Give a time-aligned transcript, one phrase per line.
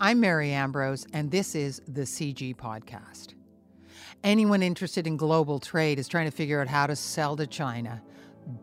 [0.00, 3.34] I'm Mary Ambrose, and this is the CIGI Podcast.
[4.22, 8.00] Anyone interested in global trade is trying to figure out how to sell to China.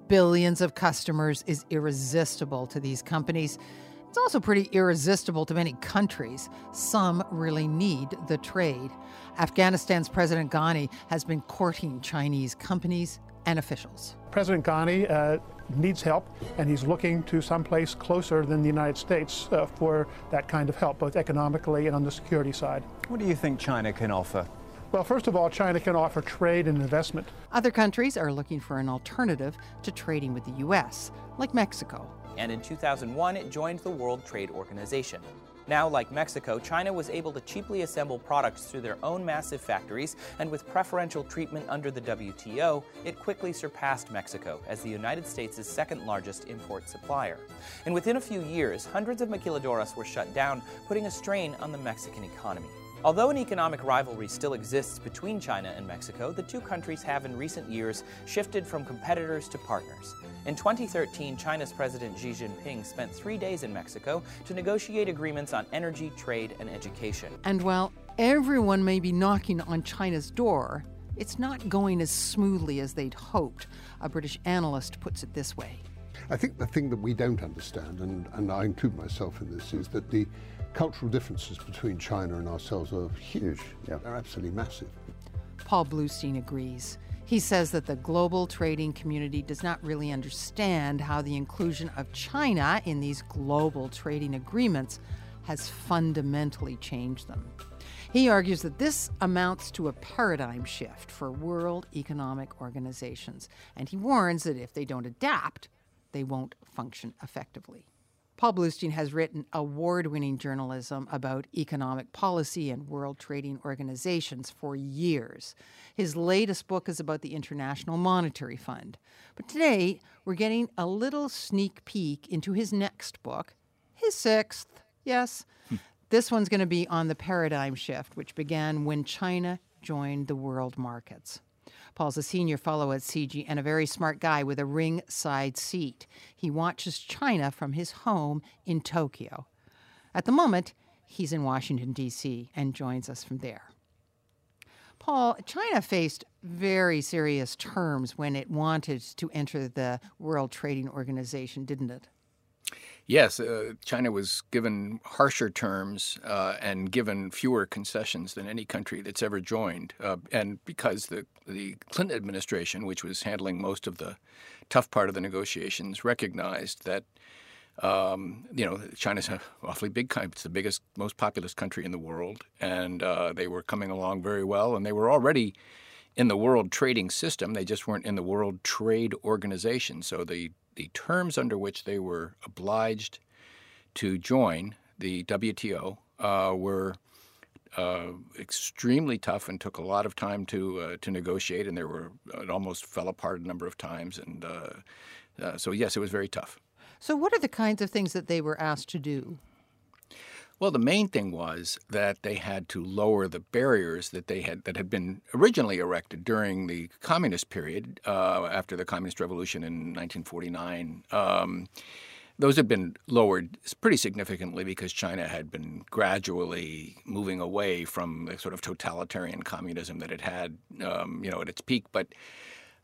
[0.07, 3.59] Billions of customers is irresistible to these companies.
[4.07, 6.49] It's also pretty irresistible to many countries.
[6.71, 8.91] Some really need the trade.
[9.37, 14.15] Afghanistan's President Ghani has been courting Chinese companies and officials.
[14.31, 15.37] President Ghani uh,
[15.75, 16.27] needs help,
[16.57, 20.75] and he's looking to someplace closer than the United States uh, for that kind of
[20.75, 22.83] help, both economically and on the security side.
[23.07, 24.47] What do you think China can offer?
[24.91, 27.27] Well, first of all, China can offer trade and investment.
[27.51, 32.09] Other countries are looking for an alternative to trading with the U.S., like Mexico.
[32.37, 35.21] And in 2001, it joined the World Trade Organization.
[35.67, 40.15] Now, like Mexico, China was able to cheaply assemble products through their own massive factories,
[40.37, 45.67] and with preferential treatment under the WTO, it quickly surpassed Mexico as the United States'
[45.67, 47.39] second largest import supplier.
[47.85, 51.71] And within a few years, hundreds of maquiladoras were shut down, putting a strain on
[51.71, 52.67] the Mexican economy.
[53.05, 57.37] Although an economic rivalry still exists between China and Mexico, the two countries have in
[57.37, 60.15] recent years shifted from competitors to partners.
[60.47, 65.67] In 2013, China's President Xi Jinping spent three days in Mexico to negotiate agreements on
[65.71, 67.31] energy, trade, and education.
[67.43, 70.83] And while everyone may be knocking on China's door,
[71.15, 73.67] it's not going as smoothly as they'd hoped.
[74.01, 75.79] A British analyst puts it this way.
[76.31, 79.75] I think the thing that we don't understand, and, and I include myself in this,
[79.75, 80.25] is that the
[80.75, 83.61] cultural differences between China and ourselves are huge.
[83.87, 83.97] Yeah.
[84.03, 84.89] They're absolutely massive.
[85.63, 86.99] Paul Blustein agrees.
[87.23, 92.11] He says that the global trading community does not really understand how the inclusion of
[92.11, 94.99] China in these global trading agreements
[95.43, 97.49] has fundamentally changed them.
[98.13, 103.97] He argues that this amounts to a paradigm shift for world economic organizations, and he
[103.97, 105.67] warns that if they don't adapt,
[106.11, 107.85] they won't function effectively.
[108.37, 114.75] Paul Blustein has written award winning journalism about economic policy and world trading organizations for
[114.75, 115.55] years.
[115.95, 118.97] His latest book is about the International Monetary Fund.
[119.35, 123.55] But today, we're getting a little sneak peek into his next book,
[123.93, 124.67] his sixth,
[125.05, 125.45] yes.
[125.69, 125.75] Hmm.
[126.09, 130.35] This one's going to be on the paradigm shift, which began when China joined the
[130.35, 131.39] world markets.
[131.95, 136.05] Paul's a senior fellow at CIGI and a very smart guy with a ringside seat.
[136.35, 139.47] He watches China from his home in Tokyo.
[140.13, 140.73] At the moment,
[141.07, 143.69] he's in Washington, D.C., and joins us from there.
[144.99, 151.63] Paul, China faced very serious terms when it wanted to enter the World Trading Organization,
[151.63, 152.07] didn't it?
[153.07, 159.01] Yes, uh, China was given harsher terms uh, and given fewer concessions than any country
[159.01, 159.93] that's ever joined.
[159.99, 164.17] Uh, and because the, the Clinton administration, which was handling most of the
[164.69, 167.03] tough part of the negotiations, recognized that
[167.83, 170.29] um, you know China's an awfully big country.
[170.31, 174.23] It's the biggest, most populous country in the world, and uh, they were coming along
[174.23, 175.53] very well, and they were already
[176.15, 177.53] in the world trading system.
[177.53, 180.01] They just weren't in the World Trade Organization.
[180.01, 183.19] So the the terms under which they were obliged
[183.95, 186.95] to join the WTO uh, were
[187.77, 188.07] uh,
[188.39, 192.11] extremely tough and took a lot of time to uh, to negotiate, and there were
[192.33, 194.69] it almost fell apart a number of times, and uh,
[195.41, 196.59] uh, so yes, it was very tough.
[196.99, 199.37] So, what are the kinds of things that they were asked to do?
[200.57, 204.63] Well, the main thing was that they had to lower the barriers that they had
[204.63, 209.93] that had been originally erected during the communist period uh, after the communist revolution in
[209.93, 211.03] 1949.
[211.11, 211.67] Um,
[212.39, 218.37] those had been lowered pretty significantly because China had been gradually moving away from the
[218.37, 221.85] sort of totalitarian communism that it had, um, you know, at its peak.
[221.91, 222.07] But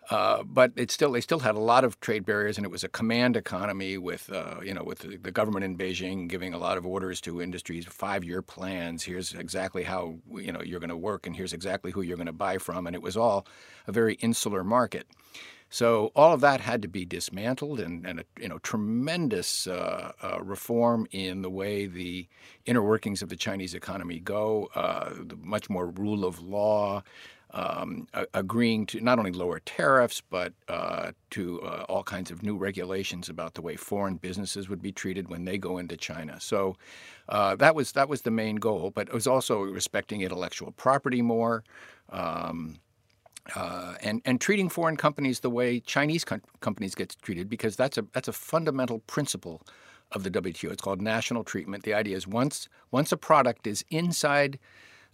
[0.09, 2.83] uh, but it still they still had a lot of trade barriers, and it was
[2.83, 6.77] a command economy with uh, you know with the, government in Beijing giving a lot
[6.77, 9.03] of orders to industries, five year plans.
[9.03, 12.25] Here's exactly how you know you're going to work, and here's exactly who you're going
[12.27, 13.45] to buy from, and it was all
[13.87, 15.07] a very insular market.
[15.73, 20.11] So all of that had to be dismantled, and, and a you know tremendous uh,
[20.21, 22.27] uh, reform in the way the
[22.65, 24.69] inner workings of the Chinese economy go.
[24.75, 25.11] Uh,
[25.41, 27.03] much more rule of law
[27.53, 32.55] um, agreeing to not only lower tariffs, but uh, to uh, all kinds of new
[32.55, 36.39] regulations about the way foreign businesses would be treated when they go into China.
[36.39, 36.77] So
[37.29, 38.91] uh, that was that was the main goal.
[38.91, 41.63] But it was also respecting intellectual property more.
[42.09, 42.79] Um,
[43.55, 47.97] uh, and and treating foreign companies the way Chinese com- companies get treated because that's
[47.97, 49.61] a that's a fundamental principle
[50.11, 50.71] of the WTO.
[50.71, 51.83] It's called national treatment.
[51.83, 54.59] The idea is once once a product is inside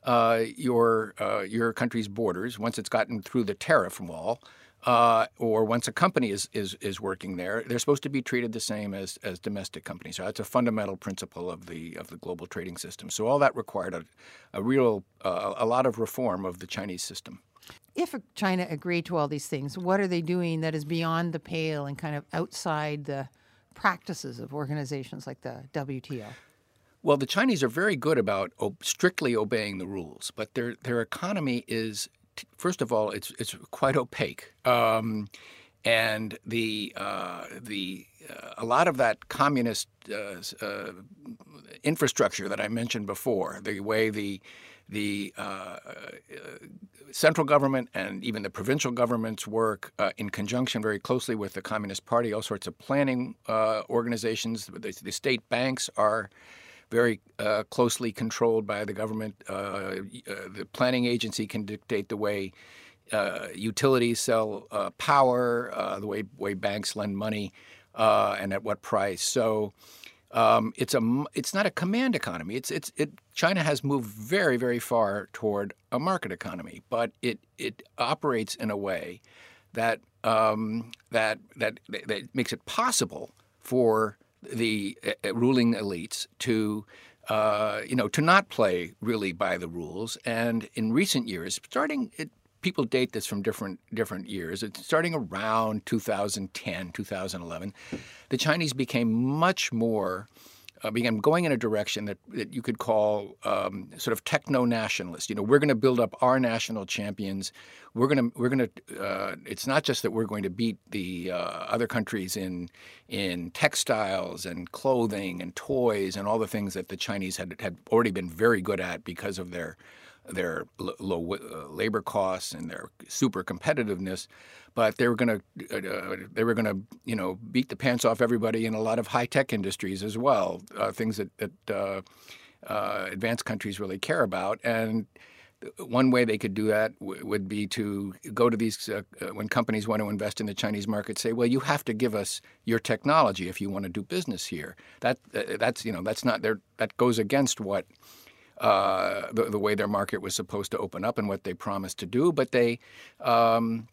[0.07, 4.41] uh, your uh, your country's borders, once it's gotten through the tariff wall,
[4.85, 8.53] uh, or once a company is, is is working there, they're supposed to be treated
[8.53, 10.15] the same as, as domestic companies.
[10.15, 13.09] So that's a fundamental principle of the of the global trading system.
[13.09, 14.05] So all that required a,
[14.53, 17.41] a real uh, a lot of reform of the Chinese system.
[17.93, 21.39] If China agreed to all these things, what are they doing that is beyond the
[21.39, 23.27] pale and kind of outside the
[23.73, 26.27] practices of organizations like the WTO?
[27.03, 28.51] Well, the Chinese are very good about
[28.81, 32.09] strictly obeying the rules, but their their economy is
[32.57, 35.27] first of all, it's it's quite opaque, um,
[35.85, 40.91] and the uh, the uh, a lot of that communist uh, uh
[41.83, 44.41] infrastructure that I mentioned before, the way the
[44.89, 45.79] the uh, uh,
[47.11, 52.05] central government and even the provincial governments work in conjunction very closely with the Communist
[52.05, 52.31] Party.
[52.31, 53.35] All sorts of planning
[53.89, 54.67] organizations.
[54.67, 56.29] The, the state banks are
[56.89, 59.35] very uh, closely controlled by the government.
[59.49, 59.95] Uh, uh,
[60.49, 62.51] the planning agency can dictate the way
[63.11, 64.67] uh, utilities sell
[64.97, 67.51] power, the way way banks lend money,
[67.95, 69.21] and at what price.
[69.21, 69.73] So.
[70.31, 72.55] Um, it's a it's not a command economy.
[72.55, 73.11] It's it's it.
[73.33, 78.69] China has moved very very far toward a market economy, but it it operates in
[78.69, 79.21] a way
[79.71, 83.31] that um, that that that makes it possible
[83.61, 84.17] for
[84.51, 86.85] the uh, ruling elites to
[87.29, 90.17] uh, you know to not play really by the rules.
[90.25, 92.29] And in recent years, starting it,
[92.61, 94.63] people date this from different different years.
[94.63, 97.73] It's starting around 2010, 2011,
[98.29, 100.27] the Chinese became much more
[100.83, 104.65] uh, began going in a direction that, that you could call um, sort of techno
[104.65, 105.29] nationalist.
[105.29, 107.51] You know, we're going to build up our national champions.
[107.93, 109.03] We're going to we're going to.
[109.03, 112.69] Uh, it's not just that we're going to beat the uh, other countries in
[113.07, 117.77] in textiles and clothing and toys and all the things that the Chinese had had
[117.91, 119.77] already been very good at because of their
[120.27, 120.65] their
[120.99, 124.27] low uh, labor costs and their super competitiveness,
[124.75, 125.41] but they were going to
[125.73, 128.81] uh, uh, they were going to you know beat the pants off everybody in a
[128.81, 132.01] lot of high tech industries as well, uh, things that, that uh,
[132.67, 134.59] uh, advanced countries really care about.
[134.63, 135.07] And
[135.79, 138.89] one way they could do that w- would be to go to these
[139.33, 142.13] when companies want to invest in the Chinese market, say, well, you have to give
[142.13, 144.75] us your technology if you want to do business here.
[144.99, 145.17] That
[145.59, 146.59] that's you know that's not there.
[146.77, 147.85] That goes against what
[148.59, 151.99] uh, the, the, way their market was supposed to open up and what they promised
[151.99, 152.31] to do.
[152.31, 152.79] But they,
[153.21, 153.87] um,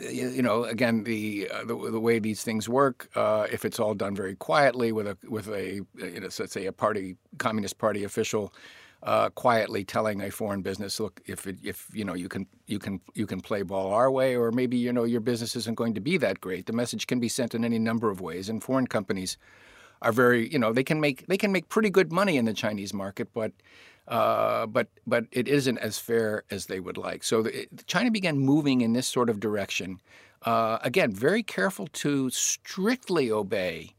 [0.00, 3.94] you, know, again, the, uh, the, the way these things work, uh, if it's all
[3.94, 8.04] done very quietly with a with a you know, let's say a party communist party
[8.04, 8.52] official.
[9.02, 12.78] Uh, quietly telling a foreign business, look, if it, if you know you can you
[12.78, 15.92] can you can play ball our way, or maybe you know your business isn't going
[15.92, 16.64] to be that great.
[16.64, 19.36] The message can be sent in any number of ways, and foreign companies
[20.04, 22.54] are very you know they can make they can make pretty good money in the
[22.54, 23.52] Chinese market, but
[24.06, 27.24] uh, but but it isn't as fair as they would like.
[27.24, 30.00] So the, China began moving in this sort of direction.
[30.42, 33.94] Uh, again, very careful to strictly obey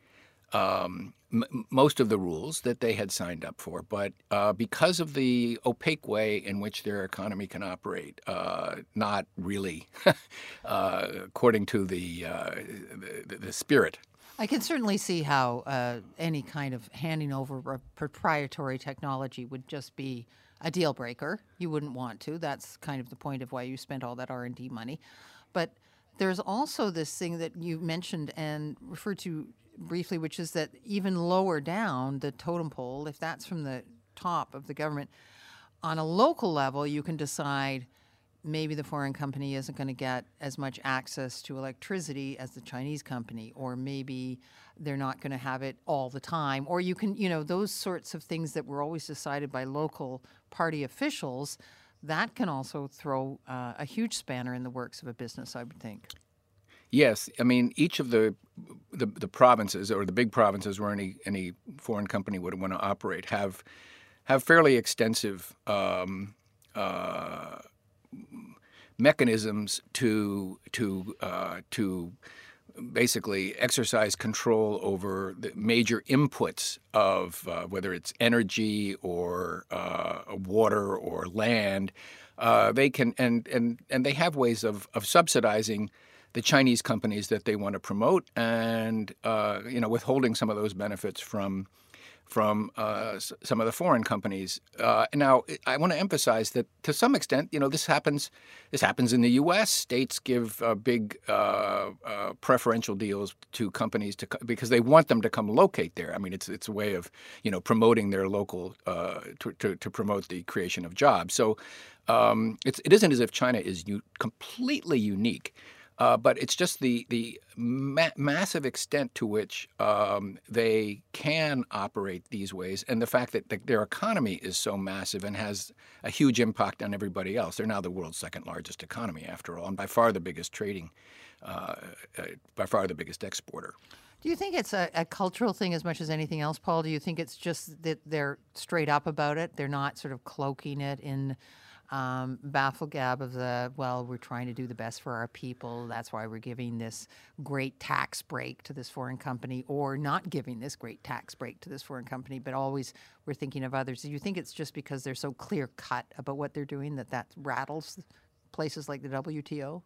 [0.54, 5.00] um, m- most of the rules that they had signed up for, but uh, because
[5.00, 9.88] of the opaque way in which their economy can operate, uh, not really
[10.66, 12.22] uh, according to the,
[13.26, 13.98] the, the spirit
[14.38, 19.66] I can certainly see how uh, any kind of handing over a proprietary technology would
[19.68, 20.28] just be
[20.60, 21.40] a deal breaker.
[21.58, 22.38] You wouldn't want to.
[22.38, 25.00] That's kind of the point of why you spent all that R and D money.
[25.54, 25.72] But
[26.18, 31.16] there's also this thing that you mentioned and referred to briefly, which is that even
[31.16, 33.84] lower down the totem pole, if that's from the
[34.16, 35.10] top of the government,
[35.82, 37.86] on a local level, you can decide
[38.46, 42.62] maybe the foreign company isn't going to get as much access to electricity as the
[42.62, 44.40] Chinese company, or maybe
[44.80, 46.66] they're not going to have it all the time.
[46.68, 50.22] Or you can, you know, those sorts of things that were always decided by local
[50.52, 51.58] party officials,
[52.04, 55.64] that can also throw uh, a huge spanner in the works of a business, I
[55.64, 56.08] would think.
[56.92, 58.36] Yes, I mean each of the,
[58.94, 62.80] the, the provinces or the big provinces where any any foreign company would want to
[62.80, 63.64] operate have
[64.26, 66.36] have fairly extensive um,
[66.74, 67.58] uh,
[68.98, 72.14] mechanisms to to uh, to
[72.92, 80.96] basically exercise control over the major inputs of uh, whether it's energy or uh, water
[80.96, 81.92] or land.
[82.38, 85.90] Uh, they can and and and they have ways of of subsidizing
[86.34, 90.58] the Chinese companies that they want to promote and uh, you know withholding some of
[90.58, 91.66] those benefits from
[92.26, 94.60] from uh, some of the foreign companies.
[94.80, 98.32] Uh, now, I want to emphasize that to some extent, you know, this happens.
[98.72, 99.70] This happens in the U.S.
[99.70, 105.22] States give uh, big uh, uh, preferential deals to companies to because they want them
[105.22, 106.14] to come locate there.
[106.14, 107.12] I mean, it's it's a way of
[107.44, 111.34] you know promoting their local uh, to, to, to promote the creation of jobs.
[111.34, 111.58] So.
[112.08, 115.56] Um, it's, it isn't as if China is u- completely unique.
[115.98, 122.26] Uh, but it's just the the ma- massive extent to which um, they can operate
[122.32, 125.72] these ways, and the fact that the, their economy is so massive and has
[126.04, 127.58] a huge impact on everybody else.
[127.58, 130.92] They're now the world's second largest economy, after all, and by far the biggest trading,
[131.42, 131.76] uh,
[132.18, 132.24] uh,
[132.56, 133.74] by far the biggest exporter.
[134.22, 136.82] Do you think it's a, a, cultural thing as much as anything else, Paul?
[136.82, 139.56] Do you think it's just that they're straight up about it?
[139.56, 141.38] They're not sort of cloaking it in
[141.92, 142.40] um,
[142.90, 145.88] gab of the, well, we're trying to do the best for our people.
[145.88, 147.08] That's why we're giving this
[147.44, 151.70] great tax break to this foreign company, or not giving this great tax break to
[151.70, 152.94] this foreign company, but always
[153.26, 154.02] we're thinking of others.
[154.02, 157.10] Do you think it's just because they're so clear cut about what they're doing that
[157.12, 158.00] that rattles
[158.52, 159.82] places like the WTO?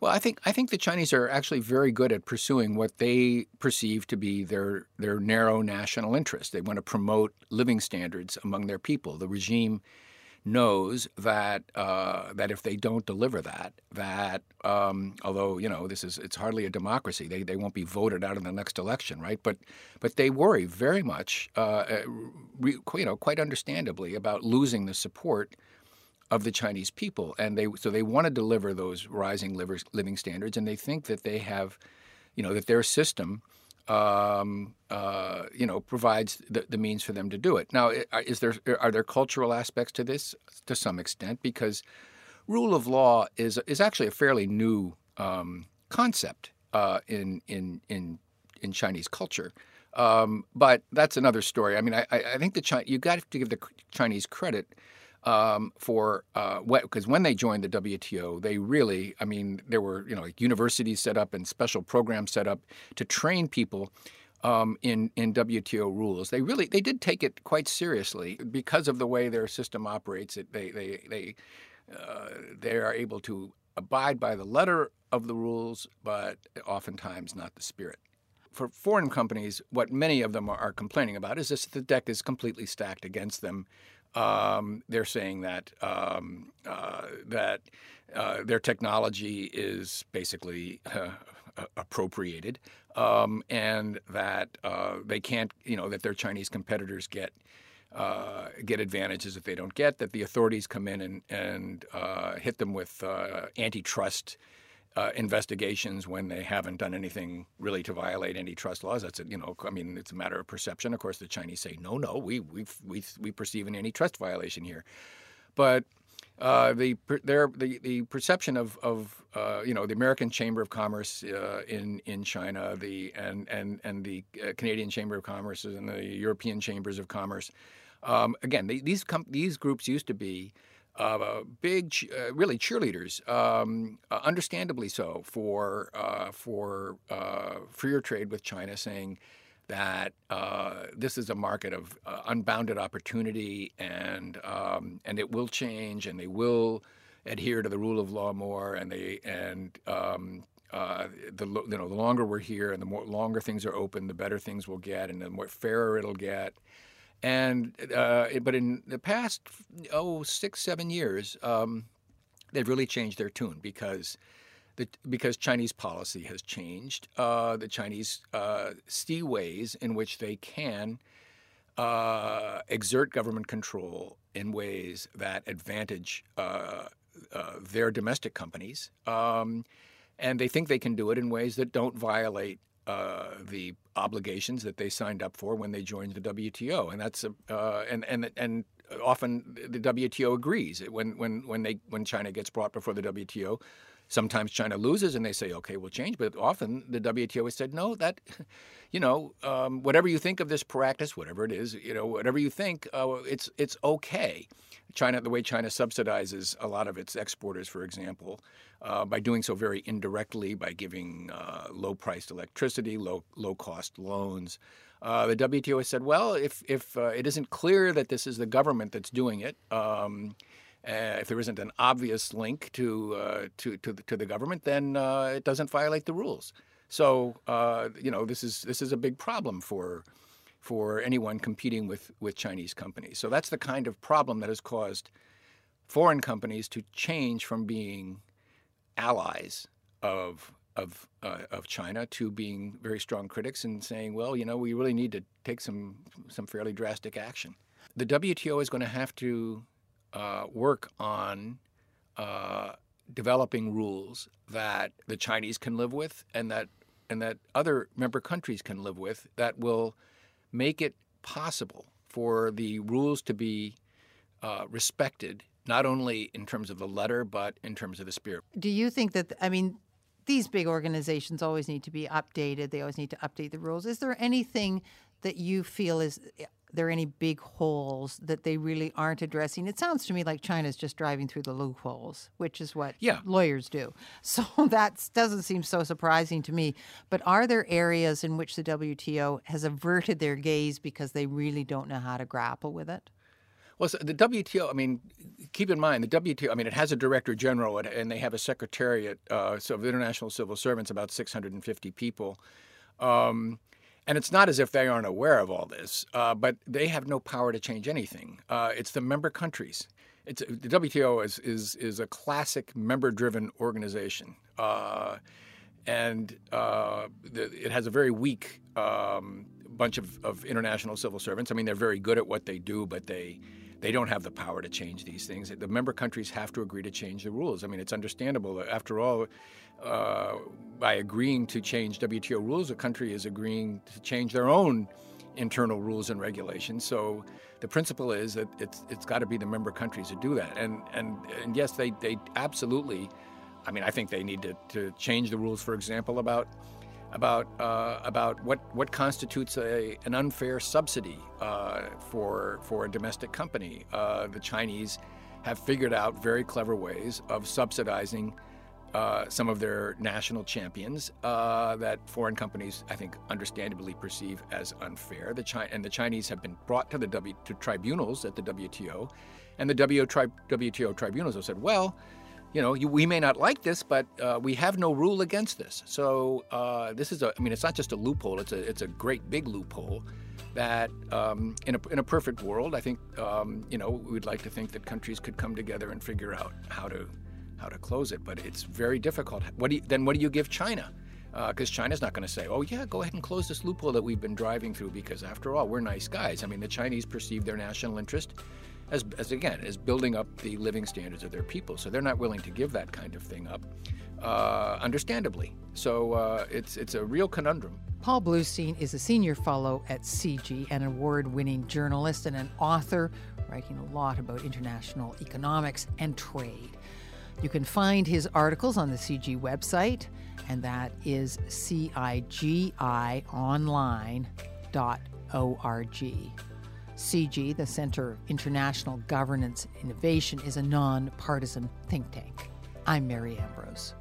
[0.00, 3.46] Well, I think I think the Chinese are actually very good at pursuing what they
[3.58, 6.52] perceive to be their their narrow national interest.
[6.52, 9.18] They want to promote living standards among their people.
[9.18, 9.80] The regime
[10.52, 16.02] knows that uh, that if they don't deliver that, that um, although you know this
[16.02, 19.20] is it's hardly a democracy, they, they won't be voted out in the next election,
[19.20, 19.40] right?
[19.42, 19.58] But
[20.00, 22.02] but they worry very much, uh, uh
[22.58, 25.54] re, you know, quite understandably about losing the support
[26.30, 30.56] of the Chinese people, and they so they want to deliver those rising living standards,
[30.56, 31.78] and they think that they have,
[32.34, 33.42] you know, that their system
[33.88, 37.72] um, uh, you know, provides the, the, means for them to do it.
[37.72, 37.90] Now,
[38.26, 40.34] is there are there cultural aspects to this
[40.66, 41.82] to some extent because
[42.46, 48.18] rule of law is is actually a fairly new um, concept uh, in in in
[48.60, 49.52] in Chinese culture.
[49.94, 51.76] Um, but that's another story.
[51.76, 53.58] I mean, I, I think the China, you got to give the
[53.90, 54.74] Chinese credit
[55.28, 60.08] um, for because uh, when they joined the WTO, they really, I mean, there were
[60.08, 62.60] you know like universities set up and special programs set up
[62.96, 63.92] to train people
[64.42, 66.30] um, in in WTO rules.
[66.30, 70.38] They really they did take it quite seriously because of the way their system operates.
[70.38, 71.34] It, they they they
[71.94, 77.54] uh, they are able to abide by the letter of the rules, but oftentimes not
[77.54, 77.98] the spirit.
[78.50, 82.22] For foreign companies, what many of them are complaining about is this: the deck is
[82.22, 83.66] completely stacked against them
[84.18, 87.60] um, they're saying that um, uh, that
[88.14, 91.10] uh, their technology is basically uh,
[91.76, 92.58] appropriated,
[92.96, 97.32] um, and that uh, they can't, you know, that their Chinese competitors get.
[97.90, 99.98] Uh, get advantages that they don't get.
[99.98, 103.02] That the authorities come in and and uh, hit them with
[103.56, 104.36] antitrust
[104.98, 109.02] uh, investigations when they haven't done anything really to violate any trust laws.
[109.02, 110.92] That's a, you know, I mean, it's a matter of perception.
[110.92, 114.64] Of course, the Chinese say, no, no, we we we we perceive an antitrust violation
[114.64, 114.84] here,
[115.54, 115.84] but.
[116.40, 118.98] Uh, the, their, the the perception of, of
[119.34, 123.80] uh, you know the American Chamber of Commerce uh, in in China, the and and
[123.82, 127.50] and the uh, Canadian Chamber of Commerce and the European Chambers of Commerce.
[128.04, 130.52] Um, again, they, these com- these groups used to be
[130.98, 138.30] uh, big, uh, really cheerleaders, um, uh, understandably so, for uh, for uh, freer trade
[138.30, 139.18] with China, saying
[139.68, 146.06] that uh, this is a market of unbounded opportunity and um, and it will change
[146.06, 146.82] and they will
[147.26, 151.94] adhere to the rule of law more and they and um, the you know the
[151.94, 155.10] longer we're here and the more longer things are open, the better things will get
[155.10, 156.54] and the more fairer it'll get.
[157.22, 159.42] And uh, but in the past
[159.92, 161.86] oh six seven years, um,
[162.52, 164.16] they've really changed their tune because
[164.76, 167.08] the, because Chinese policy has changed.
[167.16, 171.00] Uh, the Chinese uh, see ways in which they can
[171.76, 176.84] uh, exert government control in ways that advantage uh,
[177.32, 178.90] uh, their domestic companies.
[179.06, 179.64] Um,
[180.18, 184.62] and they think they can do it in ways that don't violate uh, the obligations
[184.62, 188.04] that they signed up for when they joined the WTO, and that's a, uh, and
[188.06, 188.64] and and
[189.04, 193.60] often the WTO agrees when when when they when China gets brought before the WTO.
[194.08, 196.16] Sometimes China loses and they say, okay, we'll change.
[196.18, 198.20] But often the WTO has said, no, that,
[198.90, 202.38] you know, um, whatever you think of this practice, whatever it is, you know, whatever
[202.38, 204.48] you think, uh, it's it's okay.
[204.94, 208.40] China, the way China subsidizes a lot of its exporters, for example,
[208.80, 214.58] uh, by doing so very indirectly, by giving uh, low-priced electricity, low low-cost loans.
[215.00, 218.38] Uh, the WTO has said, well, if if uh, it isn't clear that this is
[218.38, 220.34] the government that's doing it, um,
[220.88, 224.64] uh, if there isn't an obvious link to uh, to to the, to the, government,
[224.64, 226.52] then it doesn't violate the rules.
[226.88, 227.34] So
[228.00, 230.04] you know this is this is a big problem for
[230.60, 233.18] for anyone competing with, with Chinese companies.
[233.18, 235.10] So that's the kind of problem that has caused
[235.86, 238.20] foreign companies to change from being
[238.96, 239.66] allies
[240.02, 244.56] of of uh, of China to being very strong critics and saying, well, you know,
[244.56, 245.96] we really need to take some
[246.28, 247.54] some fairly drastic action.
[247.96, 249.64] The WTO is going to have to
[250.12, 251.58] uh, work on
[252.16, 252.72] uh,
[253.12, 256.68] developing rules that the Chinese can live with and that
[257.10, 259.96] and that other member countries can live with that will
[260.52, 263.76] make it possible for the rules to be
[264.42, 268.44] uh, respected not only in terms of the letter but in terms of the spirit.
[268.58, 269.76] Do you think that I mean
[270.26, 272.70] these big organizations always need to be updated.
[272.70, 273.86] They always need to update the rules.
[273.86, 274.82] Is there anything
[275.22, 276.20] that you feel is
[276.72, 279.66] there any big holes that they really aren't addressing?
[279.66, 283.20] It sounds to me like China's just driving through the loopholes, which is what yeah.
[283.24, 283.92] lawyers do.
[284.22, 286.74] So that doesn't seem so surprising to me.
[287.08, 291.64] But are there areas in which the WTO has averted their gaze because they really
[291.64, 293.10] don't know how to grapple with it?
[293.78, 295.00] Well, so the WTO, I mean,
[295.52, 298.34] keep in mind, the WTO, I mean, it has a director general and they have
[298.34, 302.38] a secretariat uh, so of international civil servants, about 650 people.
[302.98, 303.60] Um,
[304.08, 307.06] and it's not as if they aren't aware of all this, uh, but they have
[307.06, 308.40] no power to change anything.
[308.48, 309.86] Uh, it's the member countries.
[310.24, 314.34] It's, the WTO is, is, is a classic member driven organization.
[314.58, 315.18] Uh,
[315.86, 321.50] and uh, the, it has a very weak um, bunch of, of international civil servants.
[321.50, 323.38] I mean, they're very good at what they do, but they
[323.80, 325.50] they don't have the power to change these things.
[325.50, 327.62] The member countries have to agree to change the rules.
[327.62, 328.62] I mean, it's understandable.
[328.68, 329.26] After all,
[329.82, 330.34] uh,
[330.78, 334.88] by agreeing to change WTO rules, a country is agreeing to change their own
[335.36, 336.84] internal rules and regulations.
[336.84, 337.24] So
[337.60, 340.56] the principle is that it's it's got to be the member countries that do that.
[340.56, 343.08] And and and yes, they they absolutely.
[343.66, 346.48] I mean, I think they need to, to change the rules, for example, about
[347.12, 353.32] about uh, about what what constitutes a, an unfair subsidy uh, for for a domestic
[353.32, 353.84] company.
[353.92, 354.98] Uh, the Chinese
[355.42, 358.34] have figured out very clever ways of subsidizing
[358.94, 364.74] uh, some of their national champions uh, that foreign companies, I think, understandably perceive as
[364.80, 365.32] unfair.
[365.34, 368.42] The Chi- and the Chinese have been brought to the w- to tribunals at the
[368.42, 369.10] WTO,
[369.58, 371.96] and the WTO tribunals have said, well
[372.52, 375.58] you know, you, we may not like this, but uh, we have no rule against
[375.58, 375.82] this.
[375.86, 378.82] So uh, this is a, I mean, it's not just a loophole; it's a, it's
[378.82, 380.02] a great big loophole.
[380.54, 384.42] That um, in a in a perfect world, I think, um, you know, we'd like
[384.42, 387.06] to think that countries could come together and figure out how to
[387.58, 388.24] how to close it.
[388.24, 389.42] But it's very difficult.
[389.56, 390.04] What do you, then?
[390.04, 390.92] What do you give China?
[391.30, 393.92] Because uh, China's not going to say, "Oh yeah, go ahead and close this loophole
[393.92, 396.42] that we've been driving through," because after all, we're nice guys.
[396.42, 398.32] I mean, the Chinese perceive their national interest
[398.90, 401.76] as, as again, as building up the living standards of their people.
[401.76, 403.60] So they're not willing to give that kind of thing up,
[404.22, 405.54] uh, understandably.
[405.74, 407.78] So uh, it's, it's a real conundrum.
[408.00, 413.10] Paul Blustein is a senior fellow at CIGI, an award winning journalist and an author,
[413.50, 416.76] writing a lot about international economics and trade.
[417.42, 420.06] You can find his articles on the CIGI website,
[420.48, 422.72] and that is cigionline.org.
[426.98, 432.50] CIGI, the Center of International Governance Innovation, is a nonpartisan think tank.
[432.86, 433.94] I'm Mary Ambrose.